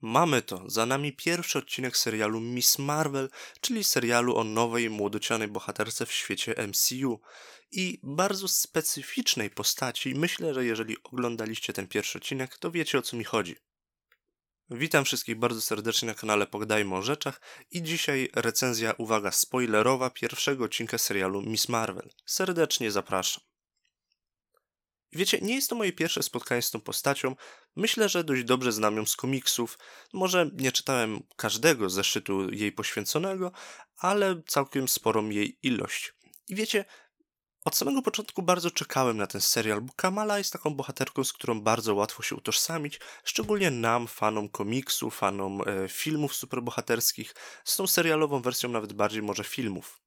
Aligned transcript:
Mamy 0.00 0.42
to, 0.42 0.64
za 0.66 0.86
nami 0.86 1.12
pierwszy 1.12 1.58
odcinek 1.58 1.96
serialu 1.96 2.40
Miss 2.40 2.78
Marvel, 2.78 3.30
czyli 3.60 3.84
serialu 3.84 4.36
o 4.36 4.44
nowej, 4.44 4.90
młodocianej 4.90 5.48
bohaterce 5.48 6.06
w 6.06 6.12
świecie 6.12 6.54
MCU. 6.68 7.20
I 7.72 8.00
bardzo 8.02 8.48
specyficznej 8.48 9.50
postaci. 9.50 10.14
Myślę, 10.14 10.54
że 10.54 10.64
jeżeli 10.64 10.96
oglądaliście 11.02 11.72
ten 11.72 11.88
pierwszy 11.88 12.18
odcinek, 12.18 12.58
to 12.58 12.70
wiecie 12.70 12.98
o 12.98 13.02
co 13.02 13.16
mi 13.16 13.24
chodzi. 13.24 13.56
Witam 14.70 15.04
wszystkich 15.04 15.38
bardzo 15.38 15.60
serdecznie 15.60 16.06
na 16.06 16.14
kanale 16.14 16.46
Pogadajmy 16.46 16.96
o 16.96 17.02
rzeczach 17.02 17.40
i 17.70 17.82
dzisiaj 17.82 18.28
recenzja, 18.34 18.92
uwaga, 18.98 19.32
spoilerowa 19.32 20.10
pierwszego 20.10 20.64
odcinka 20.64 20.98
serialu 20.98 21.42
Miss 21.42 21.68
Marvel. 21.68 22.10
Serdecznie 22.26 22.90
zapraszam. 22.90 23.49
Wiecie, 25.12 25.38
nie 25.42 25.54
jest 25.54 25.70
to 25.70 25.76
moje 25.76 25.92
pierwsze 25.92 26.22
spotkanie 26.22 26.62
z 26.62 26.70
tą 26.70 26.80
postacią. 26.80 27.36
Myślę, 27.76 28.08
że 28.08 28.24
dość 28.24 28.44
dobrze 28.44 28.72
znam 28.72 28.96
ją 28.96 29.06
z 29.06 29.16
komiksów. 29.16 29.78
Może 30.12 30.50
nie 30.52 30.72
czytałem 30.72 31.22
każdego 31.36 31.90
zeszytu 31.90 32.50
jej 32.52 32.72
poświęconego, 32.72 33.52
ale 33.96 34.42
całkiem 34.46 34.88
sporą 34.88 35.28
jej 35.28 35.58
ilość. 35.62 36.14
I 36.48 36.54
wiecie, 36.54 36.84
od 37.64 37.76
samego 37.76 38.02
początku 38.02 38.42
bardzo 38.42 38.70
czekałem 38.70 39.16
na 39.16 39.26
ten 39.26 39.40
serial, 39.40 39.80
bo 39.80 39.92
Kamala 39.96 40.38
jest 40.38 40.52
taką 40.52 40.74
bohaterką, 40.74 41.24
z 41.24 41.32
którą 41.32 41.60
bardzo 41.60 41.94
łatwo 41.94 42.22
się 42.22 42.36
utożsamić, 42.36 43.00
szczególnie 43.24 43.70
nam, 43.70 44.06
fanom 44.06 44.48
komiksu, 44.48 45.10
fanom 45.10 45.62
e, 45.66 45.88
filmów 45.88 46.34
superbohaterskich, 46.34 47.34
z 47.64 47.76
tą 47.76 47.86
serialową 47.86 48.42
wersją 48.42 48.70
nawet 48.70 48.92
bardziej 48.92 49.22
może 49.22 49.44
filmów. 49.44 50.00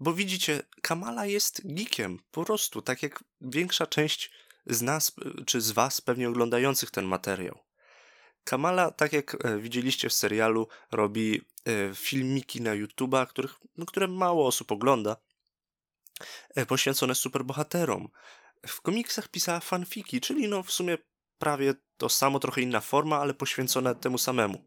Bo 0.00 0.14
widzicie, 0.14 0.62
Kamala 0.82 1.26
jest 1.26 1.60
geekiem, 1.74 2.18
po 2.30 2.44
prostu, 2.44 2.82
tak 2.82 3.02
jak 3.02 3.24
większa 3.40 3.86
część 3.86 4.30
z 4.66 4.82
nas, 4.82 5.12
czy 5.46 5.60
z 5.60 5.70
was 5.70 6.00
pewnie 6.00 6.28
oglądających 6.28 6.90
ten 6.90 7.04
materiał. 7.04 7.58
Kamala, 8.44 8.90
tak 8.90 9.12
jak 9.12 9.44
e, 9.44 9.58
widzieliście 9.58 10.08
w 10.08 10.12
serialu, 10.12 10.68
robi 10.92 11.40
e, 11.64 11.94
filmiki 11.94 12.60
na 12.60 12.70
YouTube'a, 12.70 13.26
których, 13.26 13.54
no, 13.76 13.86
które 13.86 14.08
mało 14.08 14.46
osób 14.46 14.72
ogląda, 14.72 15.16
e, 16.54 16.66
poświęcone 16.66 17.14
superbohaterom. 17.14 18.08
W 18.66 18.80
komiksach 18.80 19.28
pisała 19.28 19.60
fanfiki, 19.60 20.20
czyli 20.20 20.48
no 20.48 20.62
w 20.62 20.72
sumie 20.72 20.98
prawie 21.38 21.74
to 21.96 22.08
samo, 22.08 22.38
trochę 22.38 22.60
inna 22.60 22.80
forma, 22.80 23.18
ale 23.18 23.34
poświęcone 23.34 23.94
temu 23.94 24.18
samemu. 24.18 24.64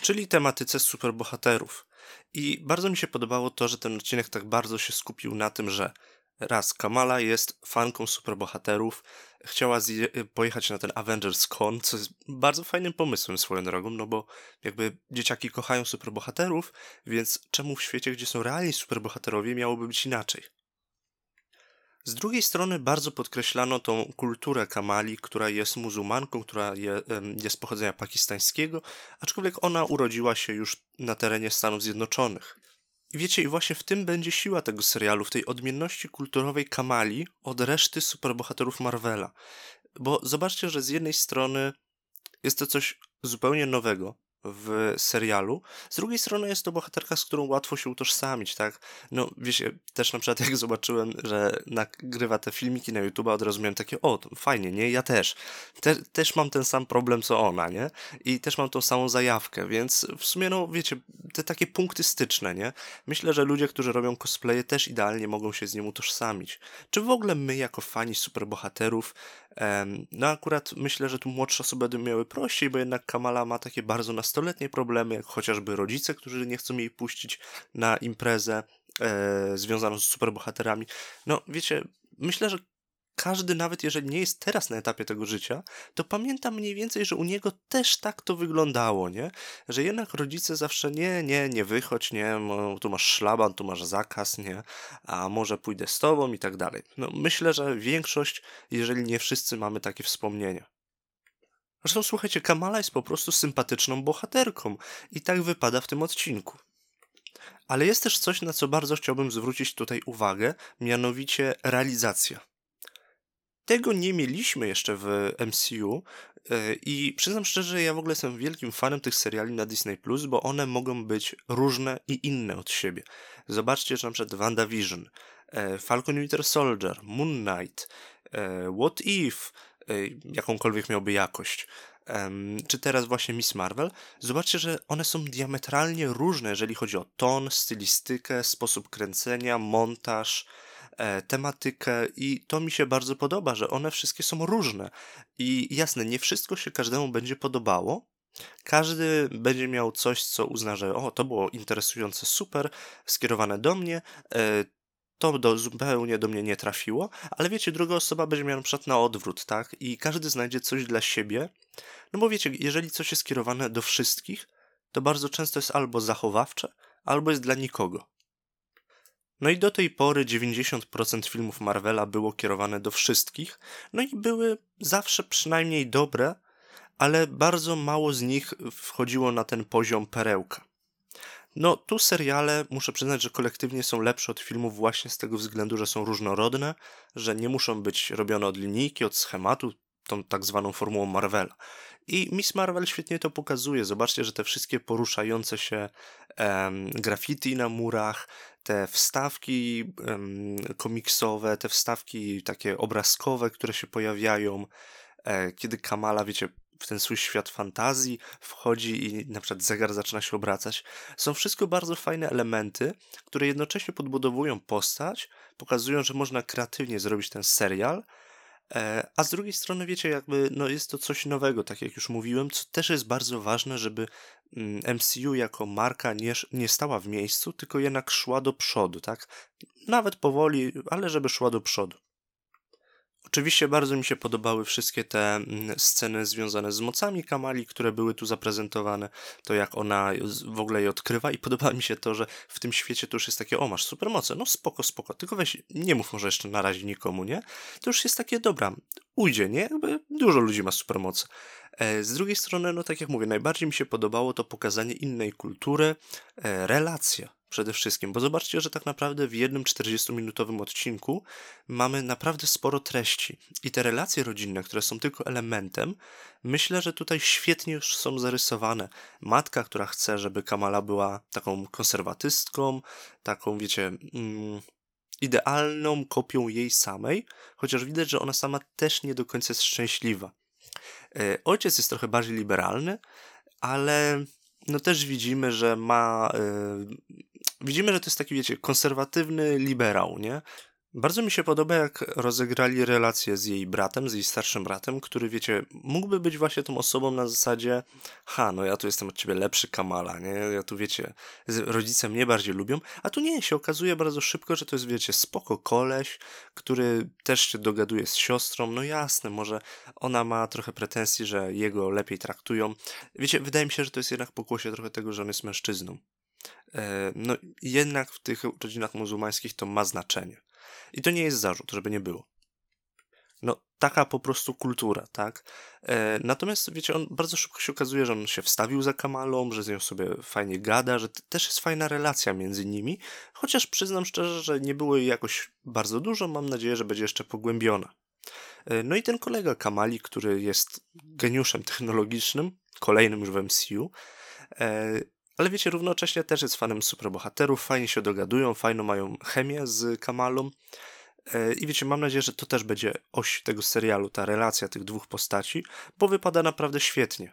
Czyli 0.00 0.28
tematyce 0.28 0.78
superbohaterów. 0.78 1.85
I 2.34 2.58
bardzo 2.64 2.90
mi 2.90 2.96
się 2.96 3.06
podobało 3.06 3.50
to, 3.50 3.68
że 3.68 3.78
ten 3.78 3.96
odcinek 3.96 4.28
tak 4.28 4.44
bardzo 4.44 4.78
się 4.78 4.92
skupił 4.92 5.34
na 5.34 5.50
tym, 5.50 5.70
że 5.70 5.92
raz 6.40 6.74
Kamala 6.74 7.20
jest 7.20 7.58
fanką 7.66 8.06
superbohaterów, 8.06 9.04
chciała 9.44 9.78
pojechać 10.34 10.70
na 10.70 10.78
ten 10.78 10.92
Avengers 10.94 11.46
Con, 11.46 11.80
co 11.80 11.96
jest 11.96 12.10
bardzo 12.28 12.64
fajnym 12.64 12.92
pomysłem 12.92 13.38
swoją 13.38 13.64
drogą, 13.64 13.90
no 13.90 14.06
bo 14.06 14.26
jakby 14.64 14.96
dzieciaki 15.10 15.50
kochają 15.50 15.84
superbohaterów, 15.84 16.72
więc 17.06 17.40
czemu 17.50 17.76
w 17.76 17.82
świecie, 17.82 18.12
gdzie 18.12 18.26
są 18.26 18.42
realni 18.42 18.72
superbohaterowie, 18.72 19.54
miałoby 19.54 19.88
być 19.88 20.06
inaczej? 20.06 20.55
Z 22.08 22.14
drugiej 22.14 22.42
strony 22.42 22.78
bardzo 22.78 23.12
podkreślano 23.12 23.78
tą 23.78 24.12
kulturę 24.16 24.66
Kamali, 24.66 25.16
która 25.16 25.48
jest 25.48 25.76
muzułmanką, 25.76 26.42
która 26.42 26.74
je, 26.74 27.02
jest 27.42 27.60
pochodzenia 27.60 27.92
pakistańskiego, 27.92 28.82
aczkolwiek 29.20 29.64
ona 29.64 29.84
urodziła 29.84 30.34
się 30.34 30.52
już 30.52 30.76
na 30.98 31.14
terenie 31.14 31.50
Stanów 31.50 31.82
Zjednoczonych. 31.82 32.60
I 33.14 33.18
wiecie, 33.18 33.42
i 33.42 33.48
właśnie 33.48 33.76
w 33.76 33.82
tym 33.82 34.04
będzie 34.04 34.30
siła 34.30 34.62
tego 34.62 34.82
serialu, 34.82 35.24
w 35.24 35.30
tej 35.30 35.46
odmienności 35.46 36.08
kulturowej 36.08 36.64
Kamali 36.64 37.26
od 37.42 37.60
reszty 37.60 38.00
superbohaterów 38.00 38.80
Marvela. 38.80 39.32
Bo 40.00 40.20
zobaczcie, 40.22 40.70
że 40.70 40.82
z 40.82 40.88
jednej 40.88 41.12
strony 41.12 41.72
jest 42.42 42.58
to 42.58 42.66
coś 42.66 42.98
zupełnie 43.22 43.66
nowego, 43.66 44.14
w 44.52 44.94
serialu. 44.96 45.62
Z 45.90 45.96
drugiej 45.96 46.18
strony 46.18 46.48
jest 46.48 46.64
to 46.64 46.72
bohaterka, 46.72 47.16
z 47.16 47.24
którą 47.24 47.46
łatwo 47.46 47.76
się 47.76 47.90
utożsamić, 47.90 48.54
tak? 48.54 48.78
No, 49.10 49.30
wiecie, 49.38 49.72
też 49.94 50.12
na 50.12 50.18
przykład 50.18 50.40
jak 50.48 50.56
zobaczyłem, 50.56 51.12
że 51.24 51.62
nagrywa 51.66 52.38
te 52.38 52.52
filmiki 52.52 52.92
na 52.92 53.00
YouTube, 53.00 53.26
od 53.26 53.42
razu 53.42 53.60
miałem 53.60 53.74
takie, 53.74 54.02
o, 54.02 54.18
fajnie, 54.36 54.72
nie? 54.72 54.90
Ja 54.90 55.02
też. 55.02 55.34
Te, 55.80 55.96
też 55.96 56.36
mam 56.36 56.50
ten 56.50 56.64
sam 56.64 56.86
problem, 56.86 57.22
co 57.22 57.40
ona, 57.40 57.68
nie? 57.68 57.90
I 58.24 58.40
też 58.40 58.58
mam 58.58 58.70
tą 58.70 58.80
samą 58.80 59.08
zajawkę, 59.08 59.68
więc 59.68 60.06
w 60.18 60.24
sumie, 60.24 60.50
no, 60.50 60.68
wiecie, 60.68 60.96
te 61.32 61.44
takie 61.44 61.66
punkty 61.66 62.02
styczne, 62.02 62.54
nie? 62.54 62.72
Myślę, 63.06 63.32
że 63.32 63.44
ludzie, 63.44 63.68
którzy 63.68 63.92
robią 63.92 64.16
cosplaye 64.16 64.64
też 64.64 64.88
idealnie 64.88 65.28
mogą 65.28 65.52
się 65.52 65.66
z 65.66 65.74
nim 65.74 65.86
utożsamić. 65.86 66.60
Czy 66.90 67.00
w 67.00 67.10
ogóle 67.10 67.34
my, 67.34 67.56
jako 67.56 67.80
fani 67.80 68.14
superbohaterów, 68.14 69.14
no 70.12 70.26
akurat 70.26 70.72
myślę, 70.76 71.08
że 71.08 71.18
tu 71.18 71.28
młodsze 71.28 71.62
osoby 71.62 71.88
będą 71.88 72.06
miały 72.06 72.24
prościej, 72.24 72.70
bo 72.70 72.78
jednak 72.78 73.06
Kamala 73.06 73.44
ma 73.44 73.58
takie 73.58 73.82
bardzo 73.82 74.12
nastoletnie 74.12 74.68
problemy, 74.68 75.14
jak 75.14 75.24
chociażby 75.24 75.76
rodzice, 75.76 76.14
którzy 76.14 76.46
nie 76.46 76.56
chcą 76.56 76.76
jej 76.76 76.90
puścić 76.90 77.40
na 77.74 77.96
imprezę 77.96 78.62
e, 79.00 79.58
związaną 79.58 79.98
z 79.98 80.04
superbohaterami. 80.04 80.86
No 81.26 81.42
wiecie, 81.48 81.82
myślę, 82.18 82.50
że 82.50 82.58
każdy, 83.16 83.54
nawet 83.54 83.82
jeżeli 83.82 84.08
nie 84.08 84.20
jest 84.20 84.40
teraz 84.40 84.70
na 84.70 84.76
etapie 84.76 85.04
tego 85.04 85.26
życia, 85.26 85.62
to 85.94 86.04
pamięta 86.04 86.50
mniej 86.50 86.74
więcej, 86.74 87.04
że 87.04 87.16
u 87.16 87.24
niego 87.24 87.52
też 87.68 87.96
tak 87.96 88.22
to 88.22 88.36
wyglądało, 88.36 89.08
nie? 89.08 89.30
Że 89.68 89.82
jednak 89.82 90.14
rodzice 90.14 90.56
zawsze 90.56 90.90
nie, 90.90 91.22
nie, 91.22 91.48
nie 91.48 91.64
wychodź, 91.64 92.12
nie, 92.12 92.36
tu 92.80 92.90
masz 92.90 93.04
szlaban, 93.04 93.54
tu 93.54 93.64
masz 93.64 93.84
zakaz, 93.84 94.38
nie, 94.38 94.62
a 95.04 95.28
może 95.28 95.58
pójdę 95.58 95.86
z 95.86 95.98
tobą 95.98 96.32
i 96.32 96.38
tak 96.38 96.56
dalej. 96.56 96.82
No 96.96 97.10
myślę, 97.14 97.52
że 97.52 97.76
większość, 97.76 98.42
jeżeli 98.70 99.02
nie 99.02 99.18
wszyscy 99.18 99.56
mamy 99.56 99.80
takie 99.80 100.04
wspomnienia. 100.04 100.66
Zresztą 101.84 102.02
słuchajcie, 102.02 102.40
Kamala 102.40 102.78
jest 102.78 102.90
po 102.90 103.02
prostu 103.02 103.32
sympatyczną 103.32 104.02
bohaterką 104.02 104.76
i 105.12 105.20
tak 105.20 105.42
wypada 105.42 105.80
w 105.80 105.86
tym 105.86 106.02
odcinku. 106.02 106.58
Ale 107.68 107.86
jest 107.86 108.02
też 108.02 108.18
coś, 108.18 108.42
na 108.42 108.52
co 108.52 108.68
bardzo 108.68 108.96
chciałbym 108.96 109.30
zwrócić 109.30 109.74
tutaj 109.74 110.00
uwagę, 110.06 110.54
mianowicie 110.80 111.54
realizacja. 111.62 112.55
Tego 113.66 113.92
nie 113.92 114.12
mieliśmy 114.12 114.68
jeszcze 114.68 114.96
w 114.96 115.32
MCU 115.46 116.02
e, 116.50 116.74
i 116.74 117.12
przyznam 117.12 117.44
szczerze, 117.44 117.82
ja 117.82 117.94
w 117.94 117.98
ogóle 117.98 118.12
jestem 118.12 118.38
wielkim 118.38 118.72
fanem 118.72 119.00
tych 119.00 119.14
seriali 119.14 119.52
na 119.52 119.66
Disney+, 119.66 119.98
bo 120.28 120.42
one 120.42 120.66
mogą 120.66 121.04
być 121.04 121.36
różne 121.48 122.00
i 122.08 122.26
inne 122.26 122.56
od 122.56 122.70
siebie. 122.70 123.02
Zobaczcie, 123.48 123.96
że 123.96 124.08
na 124.08 124.12
przykład 124.12 124.38
WandaVision, 124.38 125.08
e, 125.48 125.78
Falcon 125.78 126.20
Winter 126.20 126.44
Soldier, 126.44 127.00
Moon 127.02 127.46
Knight, 127.46 127.88
e, 128.32 128.76
What 128.80 129.00
If, 129.00 129.36
jakąkolwiek 130.24 130.88
miałby 130.88 131.12
jakość, 131.12 131.66
czy 132.68 132.78
teraz 132.78 133.04
właśnie 133.04 133.34
Miss 133.34 133.54
Marvel, 133.54 133.90
zobaczcie, 134.20 134.58
że 134.58 134.78
one 134.88 135.04
są 135.04 135.24
diametralnie 135.24 136.06
różne, 136.06 136.50
jeżeli 136.50 136.74
chodzi 136.74 136.96
o 136.96 137.06
ton, 137.16 137.50
stylistykę, 137.50 138.44
sposób 138.44 138.88
kręcenia, 138.88 139.58
montaż, 139.58 140.46
tematykę 141.28 142.06
i 142.16 142.44
to 142.46 142.60
mi 142.60 142.70
się 142.70 142.86
bardzo 142.86 143.16
podoba, 143.16 143.54
że 143.54 143.70
one 143.70 143.90
wszystkie 143.90 144.22
są 144.22 144.46
różne. 144.46 144.90
I 145.38 145.76
jasne, 145.76 146.04
nie 146.04 146.18
wszystko 146.18 146.56
się 146.56 146.70
każdemu 146.70 147.08
będzie 147.08 147.36
podobało, 147.36 148.06
każdy 148.64 149.28
będzie 149.32 149.68
miał 149.68 149.92
coś, 149.92 150.24
co 150.24 150.46
uzna, 150.46 150.76
że 150.76 150.94
o, 150.94 151.10
to 151.10 151.24
było 151.24 151.48
interesujące, 151.48 152.26
super, 152.26 152.70
skierowane 153.06 153.58
do 153.58 153.74
mnie, 153.74 154.02
e, 154.34 154.64
to 155.18 155.38
do, 155.38 155.58
zupełnie 155.58 156.18
do 156.18 156.28
mnie 156.28 156.42
nie 156.42 156.56
trafiło, 156.56 157.10
ale 157.30 157.48
wiecie, 157.48 157.72
druga 157.72 157.94
osoba 157.94 158.26
będzie 158.26 158.44
miała 158.44 158.56
na 158.56 158.62
przykład 158.62 158.86
na 158.86 158.98
odwrót, 159.00 159.44
tak? 159.44 159.76
I 159.80 159.98
każdy 159.98 160.30
znajdzie 160.30 160.60
coś 160.60 160.84
dla 160.84 161.00
siebie, 161.00 161.48
no 162.12 162.20
bo 162.20 162.28
wiecie, 162.28 162.50
jeżeli 162.58 162.90
coś 162.90 163.10
jest 163.10 163.20
skierowane 163.20 163.70
do 163.70 163.82
wszystkich, 163.82 164.48
to 164.92 165.00
bardzo 165.00 165.28
często 165.28 165.58
jest 165.58 165.70
albo 165.70 166.00
zachowawcze, 166.00 166.68
albo 167.04 167.30
jest 167.30 167.42
dla 167.42 167.54
nikogo. 167.54 168.15
No 169.40 169.50
i 169.50 169.58
do 169.58 169.70
tej 169.70 169.90
pory 169.90 170.24
90% 170.24 171.28
filmów 171.28 171.60
Marvela 171.60 172.06
było 172.06 172.32
kierowane 172.32 172.80
do 172.80 172.90
wszystkich, 172.90 173.58
no 173.92 174.02
i 174.02 174.16
były 174.16 174.58
zawsze 174.80 175.22
przynajmniej 175.22 175.86
dobre, 175.86 176.34
ale 176.98 177.26
bardzo 177.26 177.76
mało 177.76 178.12
z 178.12 178.22
nich 178.22 178.54
wchodziło 178.72 179.32
na 179.32 179.44
ten 179.44 179.64
poziom 179.64 180.06
perełka. 180.06 180.64
No, 181.56 181.76
tu 181.76 181.98
seriale, 181.98 182.64
muszę 182.70 182.92
przyznać, 182.92 183.22
że 183.22 183.30
kolektywnie 183.30 183.82
są 183.82 184.00
lepsze 184.00 184.32
od 184.32 184.40
filmów 184.40 184.76
właśnie 184.76 185.10
z 185.10 185.18
tego 185.18 185.36
względu, 185.36 185.76
że 185.76 185.86
są 185.86 186.04
różnorodne, 186.04 186.74
że 187.14 187.34
nie 187.34 187.48
muszą 187.48 187.82
być 187.82 188.10
robione 188.10 188.46
od 188.46 188.56
linijki, 188.56 189.04
od 189.04 189.16
schematu, 189.16 189.72
tą 190.06 190.24
tak 190.24 190.44
zwaną 190.44 190.72
formułą 190.72 191.06
Marvela. 191.06 191.56
I 192.06 192.28
Miss 192.32 192.54
Marvel 192.54 192.86
świetnie 192.86 193.18
to 193.18 193.30
pokazuje. 193.30 193.84
Zobaczcie, 193.84 194.24
że 194.24 194.32
te 194.32 194.44
wszystkie 194.44 194.80
poruszające 194.80 195.58
się 195.58 195.88
em, 196.36 196.90
graffiti 196.90 197.56
na 197.56 197.68
murach, 197.68 198.28
te 198.62 198.86
wstawki 198.86 199.84
komiksowe, 200.76 201.56
te 201.56 201.68
wstawki 201.68 202.42
takie 202.42 202.78
obrazkowe, 202.78 203.50
które 203.50 203.72
się 203.72 203.86
pojawiają, 203.86 204.66
e, 205.24 205.52
kiedy 205.52 205.78
Kamala, 205.78 206.24
wiecie, 206.24 206.48
w 206.80 206.86
ten 206.86 207.00
swój 207.00 207.16
świat 207.16 207.48
fantazji 207.48 208.18
wchodzi 208.40 209.04
i 209.04 209.26
na 209.26 209.40
przykład 209.40 209.62
zegar 209.62 209.94
zaczyna 209.94 210.20
się 210.20 210.36
obracać. 210.36 210.84
Są 211.16 211.34
wszystko 211.34 211.66
bardzo 211.66 211.96
fajne 211.96 212.30
elementy, 212.30 212.92
które 213.24 213.46
jednocześnie 213.46 213.94
podbudowują 213.94 214.60
postać, 214.60 215.28
pokazują, 215.56 216.02
że 216.02 216.14
można 216.14 216.42
kreatywnie 216.42 217.00
zrobić 217.00 217.28
ten 217.28 217.44
serial, 217.44 218.04
a 219.16 219.24
z 219.24 219.30
drugiej 219.30 219.52
strony, 219.52 219.86
wiecie, 219.86 220.08
jakby 220.08 220.48
no 220.52 220.68
jest 220.68 220.90
to 220.90 220.98
coś 220.98 221.26
nowego, 221.26 221.64
tak 221.64 221.82
jak 221.82 221.96
już 221.96 222.08
mówiłem, 222.08 222.50
co 222.50 222.64
też 222.72 222.90
jest 222.90 223.06
bardzo 223.06 223.40
ważne, 223.40 223.78
żeby 223.78 224.06
MCU 224.94 225.28
mm, 225.28 225.36
jako 225.36 225.66
marka 225.66 226.14
nie, 226.14 226.32
nie 226.52 226.68
stała 226.68 227.00
w 227.00 227.06
miejscu, 227.06 227.52
tylko 227.52 227.78
jednak 227.78 228.10
szła 228.10 228.40
do 228.40 228.52
przodu, 228.52 229.00
tak? 229.00 229.28
Nawet 229.88 230.16
powoli, 230.16 230.72
ale 230.90 231.08
żeby 231.08 231.28
szła 231.28 231.50
do 231.50 231.60
przodu. 231.60 231.96
Oczywiście 233.26 233.68
bardzo 233.68 233.96
mi 233.96 234.04
się 234.04 234.16
podobały 234.16 234.64
wszystkie 234.64 235.04
te 235.04 235.34
mm, 235.34 235.78
sceny 235.78 236.26
związane 236.26 236.72
z 236.72 236.80
mocami 236.80 237.24
Kamali, 237.24 237.66
które 237.66 237.92
były 237.92 238.14
tu 238.14 238.26
zaprezentowane, 238.26 239.08
to 239.44 239.54
jak 239.54 239.76
ona 239.76 240.12
w 240.46 240.60
ogóle 240.60 240.82
je 240.82 240.90
odkrywa 240.90 241.30
i 241.30 241.38
podoba 241.46 241.72
mi 241.72 241.82
się 241.82 241.96
to, 241.96 242.14
że 242.14 242.26
w 242.48 242.60
tym 242.60 242.72
świecie 242.72 243.06
to 243.06 243.16
już 243.16 243.26
jest 243.26 243.38
takie, 243.38 243.58
o 243.58 243.68
masz 243.68 243.84
supermoce, 243.84 244.34
no 244.34 244.46
spoko, 244.46 244.82
spoko, 244.82 245.14
tylko 245.14 245.36
weź, 245.36 245.56
nie 245.70 245.94
mów 245.94 246.12
może 246.12 246.28
jeszcze 246.28 246.48
na 246.48 246.62
razie 246.62 246.86
nikomu, 246.86 247.24
nie? 247.24 247.42
To 247.80 247.90
już 247.90 248.04
jest 248.04 248.16
takie, 248.16 248.40
dobra, 248.40 248.74
ujdzie, 249.16 249.48
nie? 249.48 249.60
Jakby 249.60 250.00
dużo 250.10 250.40
ludzi 250.40 250.62
ma 250.62 250.70
supermoce. 250.70 251.26
E, 251.78 252.04
z 252.04 252.14
drugiej 252.14 252.36
strony, 252.36 252.72
no 252.72 252.84
tak 252.84 253.00
jak 253.00 253.10
mówię, 253.10 253.26
najbardziej 253.26 253.66
mi 253.66 253.72
się 253.72 253.86
podobało 253.86 254.32
to 254.32 254.44
pokazanie 254.44 254.92
innej 254.92 255.32
kultury, 255.32 255.96
e, 256.36 256.66
relacja 256.66 257.28
przede 257.56 257.72
wszystkim, 257.72 258.12
bo 258.12 258.20
zobaczcie, 258.20 258.60
że 258.60 258.70
tak 258.70 258.86
naprawdę 258.86 259.28
w 259.28 259.34
jednym 259.34 259.64
40-minutowym 259.64 260.60
odcinku 260.60 261.24
mamy 261.68 262.02
naprawdę 262.02 262.46
sporo 262.46 262.80
treści 262.80 263.38
i 263.62 263.70
te 263.70 263.82
relacje 263.82 264.22
rodzinne, 264.22 264.62
które 264.62 264.82
są 264.82 265.00
tylko 265.00 265.26
elementem, 265.26 265.94
myślę, 266.44 266.82
że 266.82 266.92
tutaj 266.92 267.20
świetnie 267.20 267.74
już 267.74 267.96
są 267.96 268.18
zarysowane. 268.18 268.88
Matka, 269.20 269.64
która 269.64 269.86
chce, 269.86 270.18
żeby 270.18 270.42
Kamala 270.42 270.82
była 270.82 271.20
taką 271.32 271.66
konserwatystką, 271.66 272.82
taką, 273.22 273.58
wiecie, 273.58 273.86
mm, 273.86 274.60
idealną 275.20 276.04
kopią 276.04 276.48
jej 276.48 276.70
samej, 276.70 277.26
chociaż 277.56 277.84
widać, 277.84 278.10
że 278.10 278.18
ona 278.18 278.32
sama 278.32 278.60
też 278.76 279.02
nie 279.02 279.14
do 279.14 279.24
końca 279.24 279.50
jest 279.50 279.62
szczęśliwa. 279.62 280.32
E, 281.18 281.38
ojciec 281.44 281.78
jest 281.78 281.90
trochę 281.90 282.08
bardziej 282.08 282.36
liberalny, 282.36 282.98
ale 283.60 284.24
no 284.68 284.80
też 284.80 285.06
widzimy, 285.06 285.52
że 285.52 285.76
ma. 285.76 286.32
Widzimy, 287.60 287.92
że 287.92 288.00
to 288.00 288.06
jest 288.06 288.18
taki, 288.18 288.34
wiecie, 288.34 288.56
konserwatywny 288.56 289.58
liberał, 289.58 290.18
nie? 290.18 290.42
Bardzo 290.94 291.22
mi 291.22 291.30
się 291.30 291.44
podoba, 291.44 291.74
jak 291.74 292.04
rozegrali 292.16 292.84
relację 292.84 293.36
z 293.36 293.44
jej 293.44 293.66
bratem, 293.66 294.08
z 294.08 294.14
jej 294.14 294.24
starszym 294.24 294.64
bratem, 294.64 295.00
który, 295.00 295.28
wiecie, 295.28 295.62
mógłby 295.70 296.20
być 296.20 296.38
właśnie 296.38 296.62
tą 296.62 296.78
osobą 296.78 297.10
na 297.10 297.28
zasadzie 297.28 297.82
ha, 298.24 298.52
no 298.52 298.64
ja 298.64 298.76
tu 298.76 298.86
jestem 298.86 299.08
od 299.08 299.16
ciebie 299.16 299.34
lepszy 299.34 299.68
Kamala, 299.68 300.18
nie? 300.18 300.28
Ja 300.28 300.62
tu, 300.62 300.76
wiecie, 300.76 301.14
rodzice 301.48 302.08
mnie 302.08 302.26
bardziej 302.26 302.54
lubią, 302.54 302.80
a 303.02 303.10
tu 303.10 303.20
nie, 303.20 303.42
się 303.42 303.56
okazuje 303.56 303.96
bardzo 303.96 304.20
szybko, 304.20 304.56
że 304.56 304.66
to 304.66 304.76
jest, 304.76 304.86
wiecie, 304.86 305.12
spoko 305.12 305.58
koleś, 305.58 306.18
który 306.54 307.10
też 307.22 307.40
się 307.40 307.58
dogaduje 307.58 308.06
z 308.06 308.14
siostrą, 308.14 308.66
no 308.66 308.82
jasne, 308.82 309.30
może 309.30 309.60
ona 309.96 310.24
ma 310.24 310.46
trochę 310.46 310.72
pretensji, 310.72 311.26
że 311.26 311.52
jego 311.52 311.90
lepiej 311.90 312.18
traktują. 312.18 312.74
Wiecie, 313.14 313.40
wydaje 313.40 313.66
mi 313.66 313.72
się, 313.72 313.84
że 313.84 313.90
to 313.90 314.00
jest 314.00 314.10
jednak 314.10 314.32
pokłosie 314.32 314.72
trochę 314.72 314.90
tego, 314.90 315.12
że 315.12 315.22
on 315.22 315.28
jest 315.28 315.44
mężczyzną. 315.44 315.98
E, 316.74 317.12
no 317.14 317.36
jednak 317.62 318.10
w 318.10 318.22
tych 318.22 318.44
rodzinach 318.44 318.94
muzułmańskich 318.94 319.54
to 319.54 319.66
ma 319.66 319.84
znaczenie. 319.84 320.36
I 320.92 321.02
to 321.02 321.10
nie 321.10 321.22
jest 321.22 321.38
zarzut, 321.38 321.70
żeby 321.70 321.90
nie 321.90 322.00
było. 322.00 322.26
No, 323.42 323.62
taka 323.78 324.04
po 324.04 324.20
prostu 324.20 324.54
kultura, 324.54 325.06
tak? 325.12 325.44
E, 325.82 326.20
natomiast, 326.24 326.72
wiecie, 326.72 326.94
on 326.94 327.06
bardzo 327.10 327.36
szybko 327.36 327.60
się 327.60 327.72
okazuje, 327.72 328.06
że 328.06 328.12
on 328.12 328.26
się 328.26 328.42
wstawił 328.42 328.82
za 328.82 328.92
Kamalą, 328.92 329.52
że 329.52 329.62
z 329.62 329.68
nią 329.68 329.80
sobie 329.80 330.14
fajnie 330.22 330.58
gada, 330.58 330.98
że 330.98 331.08
też 331.28 331.46
jest 331.46 331.60
fajna 331.60 331.88
relacja 331.88 332.32
między 332.32 332.66
nimi, 332.66 332.98
chociaż 333.32 333.66
przyznam 333.66 334.04
szczerze, 334.04 334.42
że 334.42 334.60
nie 334.60 334.74
było 334.74 334.96
jej 334.96 335.06
jakoś 335.06 335.52
bardzo 335.64 336.00
dużo, 336.00 336.28
mam 336.28 336.48
nadzieję, 336.48 336.76
że 336.76 336.84
będzie 336.84 337.04
jeszcze 337.04 337.24
pogłębiona. 337.24 337.92
E, 338.64 338.82
no 338.82 338.96
i 338.96 339.02
ten 339.02 339.18
kolega 339.18 339.54
Kamali, 339.54 340.00
który 340.00 340.42
jest 340.42 340.80
geniuszem 340.94 341.62
technologicznym, 341.62 342.58
kolejnym 342.80 343.20
już 343.20 343.30
w 343.30 343.42
MCU, 343.42 343.90
ale 345.36 345.50
wiecie, 345.50 345.70
równocześnie 345.70 346.24
też 346.24 346.42
jest 346.42 346.56
fanem 346.56 346.82
superbohaterów, 346.82 347.64
fajnie 347.64 347.88
się 347.88 348.02
dogadują, 348.02 348.54
fajną 348.54 348.84
mają 348.84 349.16
chemię 349.24 349.66
z 349.66 350.00
Kamalą. 350.00 350.50
E, 351.34 351.52
I 351.52 351.66
wiecie, 351.66 351.86
mam 351.86 352.00
nadzieję, 352.00 352.22
że 352.22 352.32
to 352.32 352.46
też 352.46 352.64
będzie 352.64 352.92
oś 353.12 353.42
tego 353.42 353.62
serialu, 353.62 354.10
ta 354.10 354.24
relacja 354.24 354.68
tych 354.68 354.84
dwóch 354.84 355.06
postaci, 355.06 355.64
bo 355.98 356.08
wypada 356.08 356.42
naprawdę 356.42 356.80
świetnie. 356.80 357.32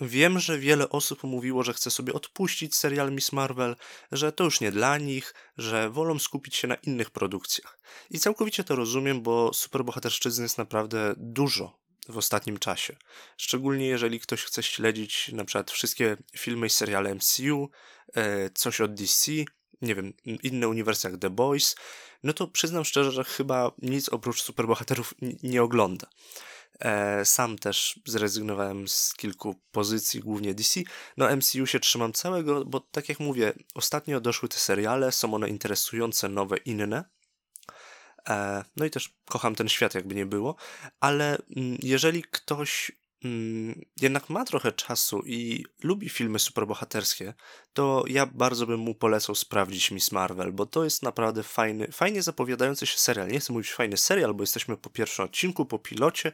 Wiem, 0.00 0.38
że 0.38 0.58
wiele 0.58 0.88
osób 0.88 1.24
mówiło, 1.24 1.62
że 1.62 1.72
chce 1.72 1.90
sobie 1.90 2.12
odpuścić 2.12 2.76
serial 2.76 3.12
Miss 3.12 3.32
Marvel, 3.32 3.76
że 4.12 4.32
to 4.32 4.44
już 4.44 4.60
nie 4.60 4.72
dla 4.72 4.98
nich, 4.98 5.34
że 5.58 5.90
wolą 5.90 6.18
skupić 6.18 6.56
się 6.56 6.68
na 6.68 6.74
innych 6.74 7.10
produkcjach. 7.10 7.78
I 8.10 8.18
całkowicie 8.18 8.64
to 8.64 8.76
rozumiem, 8.76 9.22
bo 9.22 9.52
superbohaterszczyzny 9.52 10.42
jest 10.42 10.58
naprawdę 10.58 11.14
dużo 11.16 11.85
w 12.08 12.18
ostatnim 12.18 12.58
czasie. 12.58 12.96
Szczególnie 13.36 13.86
jeżeli 13.86 14.20
ktoś 14.20 14.44
chce 14.44 14.62
śledzić 14.62 15.30
na 15.32 15.44
przykład 15.44 15.70
wszystkie 15.70 16.16
filmy 16.38 16.66
i 16.66 16.70
seriale 16.70 17.14
MCU, 17.14 17.70
e, 18.14 18.50
coś 18.50 18.80
od 18.80 18.94
DC, 18.94 19.32
nie 19.82 19.94
wiem, 19.94 20.12
inne 20.24 20.68
uniwersy 20.68 21.08
jak 21.10 21.20
The 21.20 21.30
Boys, 21.30 21.76
no 22.22 22.32
to 22.32 22.46
przyznam 22.46 22.84
szczerze, 22.84 23.12
że 23.12 23.24
chyba 23.24 23.72
nic 23.82 24.08
oprócz 24.08 24.42
superbohaterów 24.42 25.14
nie 25.42 25.62
ogląda. 25.62 26.06
E, 26.80 27.24
sam 27.24 27.58
też 27.58 28.00
zrezygnowałem 28.06 28.88
z 28.88 29.14
kilku 29.14 29.54
pozycji, 29.72 30.20
głównie 30.20 30.54
DC. 30.54 30.80
No 31.16 31.36
MCU 31.36 31.66
się 31.66 31.80
trzymam 31.80 32.12
całego, 32.12 32.64
bo 32.64 32.80
tak 32.80 33.08
jak 33.08 33.20
mówię, 33.20 33.52
ostatnio 33.74 34.20
doszły 34.20 34.48
te 34.48 34.56
seriale, 34.56 35.12
są 35.12 35.34
one 35.34 35.48
interesujące, 35.48 36.28
nowe, 36.28 36.56
inne. 36.56 37.15
E, 38.28 38.64
no 38.76 38.84
i 38.84 38.90
też 38.90 39.14
kocham 39.24 39.54
ten 39.54 39.68
świat, 39.68 39.94
jakby 39.94 40.14
nie 40.14 40.26
było, 40.26 40.56
ale 41.00 41.38
mm, 41.56 41.78
jeżeli 41.82 42.22
ktoś 42.22 42.92
mm, 43.24 43.84
jednak 44.00 44.30
ma 44.30 44.44
trochę 44.44 44.72
czasu 44.72 45.22
i 45.26 45.64
lubi 45.82 46.08
filmy 46.08 46.38
superbohaterskie, 46.38 47.34
to 47.72 48.04
ja 48.08 48.26
bardzo 48.26 48.66
bym 48.66 48.80
mu 48.80 48.94
polecał 48.94 49.34
sprawdzić 49.34 49.90
Miss 49.90 50.12
Marvel, 50.12 50.52
bo 50.52 50.66
to 50.66 50.84
jest 50.84 51.02
naprawdę 51.02 51.42
fajny, 51.42 51.92
fajnie 51.92 52.22
zapowiadający 52.22 52.86
się 52.86 52.98
serial. 52.98 53.28
Nie 53.28 53.40
chcę 53.40 53.52
mówić 53.52 53.72
fajny 53.72 53.96
serial, 53.96 54.34
bo 54.34 54.42
jesteśmy 54.42 54.76
po 54.76 54.90
pierwszym 54.90 55.24
odcinku, 55.24 55.66
po 55.66 55.78
pilocie, 55.78 56.32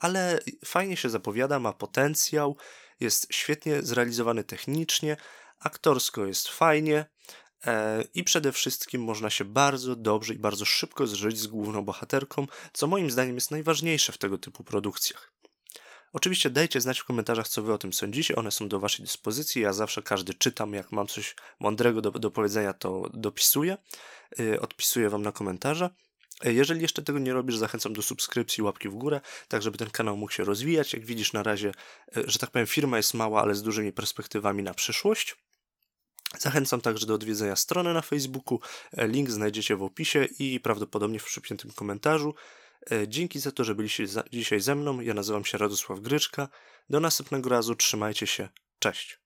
ale 0.00 0.40
fajnie 0.64 0.96
się 0.96 1.10
zapowiada, 1.10 1.58
ma 1.58 1.72
potencjał, 1.72 2.56
jest 3.00 3.26
świetnie 3.30 3.82
zrealizowany 3.82 4.44
technicznie, 4.44 5.16
aktorsko 5.60 6.26
jest 6.26 6.48
fajnie, 6.48 7.06
I 8.14 8.24
przede 8.24 8.52
wszystkim 8.52 9.02
można 9.04 9.30
się 9.30 9.44
bardzo 9.44 9.96
dobrze 9.96 10.34
i 10.34 10.38
bardzo 10.38 10.64
szybko 10.64 11.06
zżyć 11.06 11.38
z 11.38 11.46
główną 11.46 11.84
bohaterką, 11.84 12.46
co 12.72 12.86
moim 12.86 13.10
zdaniem 13.10 13.34
jest 13.34 13.50
najważniejsze 13.50 14.12
w 14.12 14.18
tego 14.18 14.38
typu 14.38 14.64
produkcjach. 14.64 15.32
Oczywiście 16.12 16.50
dajcie 16.50 16.80
znać 16.80 17.00
w 17.00 17.04
komentarzach, 17.04 17.48
co 17.48 17.62
wy 17.62 17.72
o 17.72 17.78
tym 17.78 17.92
sądzicie, 17.92 18.36
one 18.36 18.50
są 18.50 18.68
do 18.68 18.80
waszej 18.80 19.04
dyspozycji, 19.04 19.62
ja 19.62 19.72
zawsze 19.72 20.02
każdy 20.02 20.34
czytam, 20.34 20.72
jak 20.72 20.92
mam 20.92 21.06
coś 21.06 21.36
mądrego 21.60 22.00
do, 22.00 22.10
do 22.10 22.30
powiedzenia, 22.30 22.72
to 22.72 23.10
dopisuję, 23.14 23.76
yy, 24.38 24.60
odpisuję 24.60 25.10
wam 25.10 25.22
na 25.22 25.32
komentarze. 25.32 25.90
E, 26.44 26.52
jeżeli 26.52 26.82
jeszcze 26.82 27.02
tego 27.02 27.18
nie 27.18 27.32
robisz, 27.32 27.56
zachęcam 27.56 27.92
do 27.92 28.02
subskrypcji, 28.02 28.62
łapki 28.62 28.88
w 28.88 28.94
górę, 28.94 29.20
tak 29.48 29.62
żeby 29.62 29.78
ten 29.78 29.90
kanał 29.90 30.16
mógł 30.16 30.32
się 30.32 30.44
rozwijać. 30.44 30.92
Jak 30.92 31.04
widzisz 31.04 31.32
na 31.32 31.42
razie, 31.42 31.72
że 32.14 32.38
tak 32.38 32.50
powiem, 32.50 32.66
firma 32.66 32.96
jest 32.96 33.14
mała, 33.14 33.42
ale 33.42 33.54
z 33.54 33.62
dużymi 33.62 33.92
perspektywami 33.92 34.62
na 34.62 34.74
przyszłość. 34.74 35.36
Zachęcam 36.38 36.80
także 36.80 37.06
do 37.06 37.14
odwiedzenia 37.14 37.56
strony 37.56 37.94
na 37.94 38.02
Facebooku. 38.02 38.60
E, 38.92 39.08
link 39.08 39.30
znajdziecie 39.30 39.76
w 39.76 39.82
opisie 39.82 40.28
i 40.38 40.60
prawdopodobnie 40.60 41.18
w 41.18 41.24
przypiętym 41.24 41.70
komentarzu. 41.70 42.34
E, 42.90 43.08
dzięki 43.08 43.40
za 43.40 43.52
to, 43.52 43.64
że 43.64 43.74
byliście 43.74 44.04
dzisiaj 44.32 44.60
ze 44.60 44.74
mną. 44.74 45.00
Ja 45.00 45.14
nazywam 45.14 45.44
się 45.44 45.58
Radosław 45.58 46.00
Gryczka. 46.00 46.48
Do 46.90 47.00
następnego 47.00 47.50
razu. 47.50 47.74
Trzymajcie 47.74 48.26
się. 48.26 48.48
Cześć. 48.78 49.17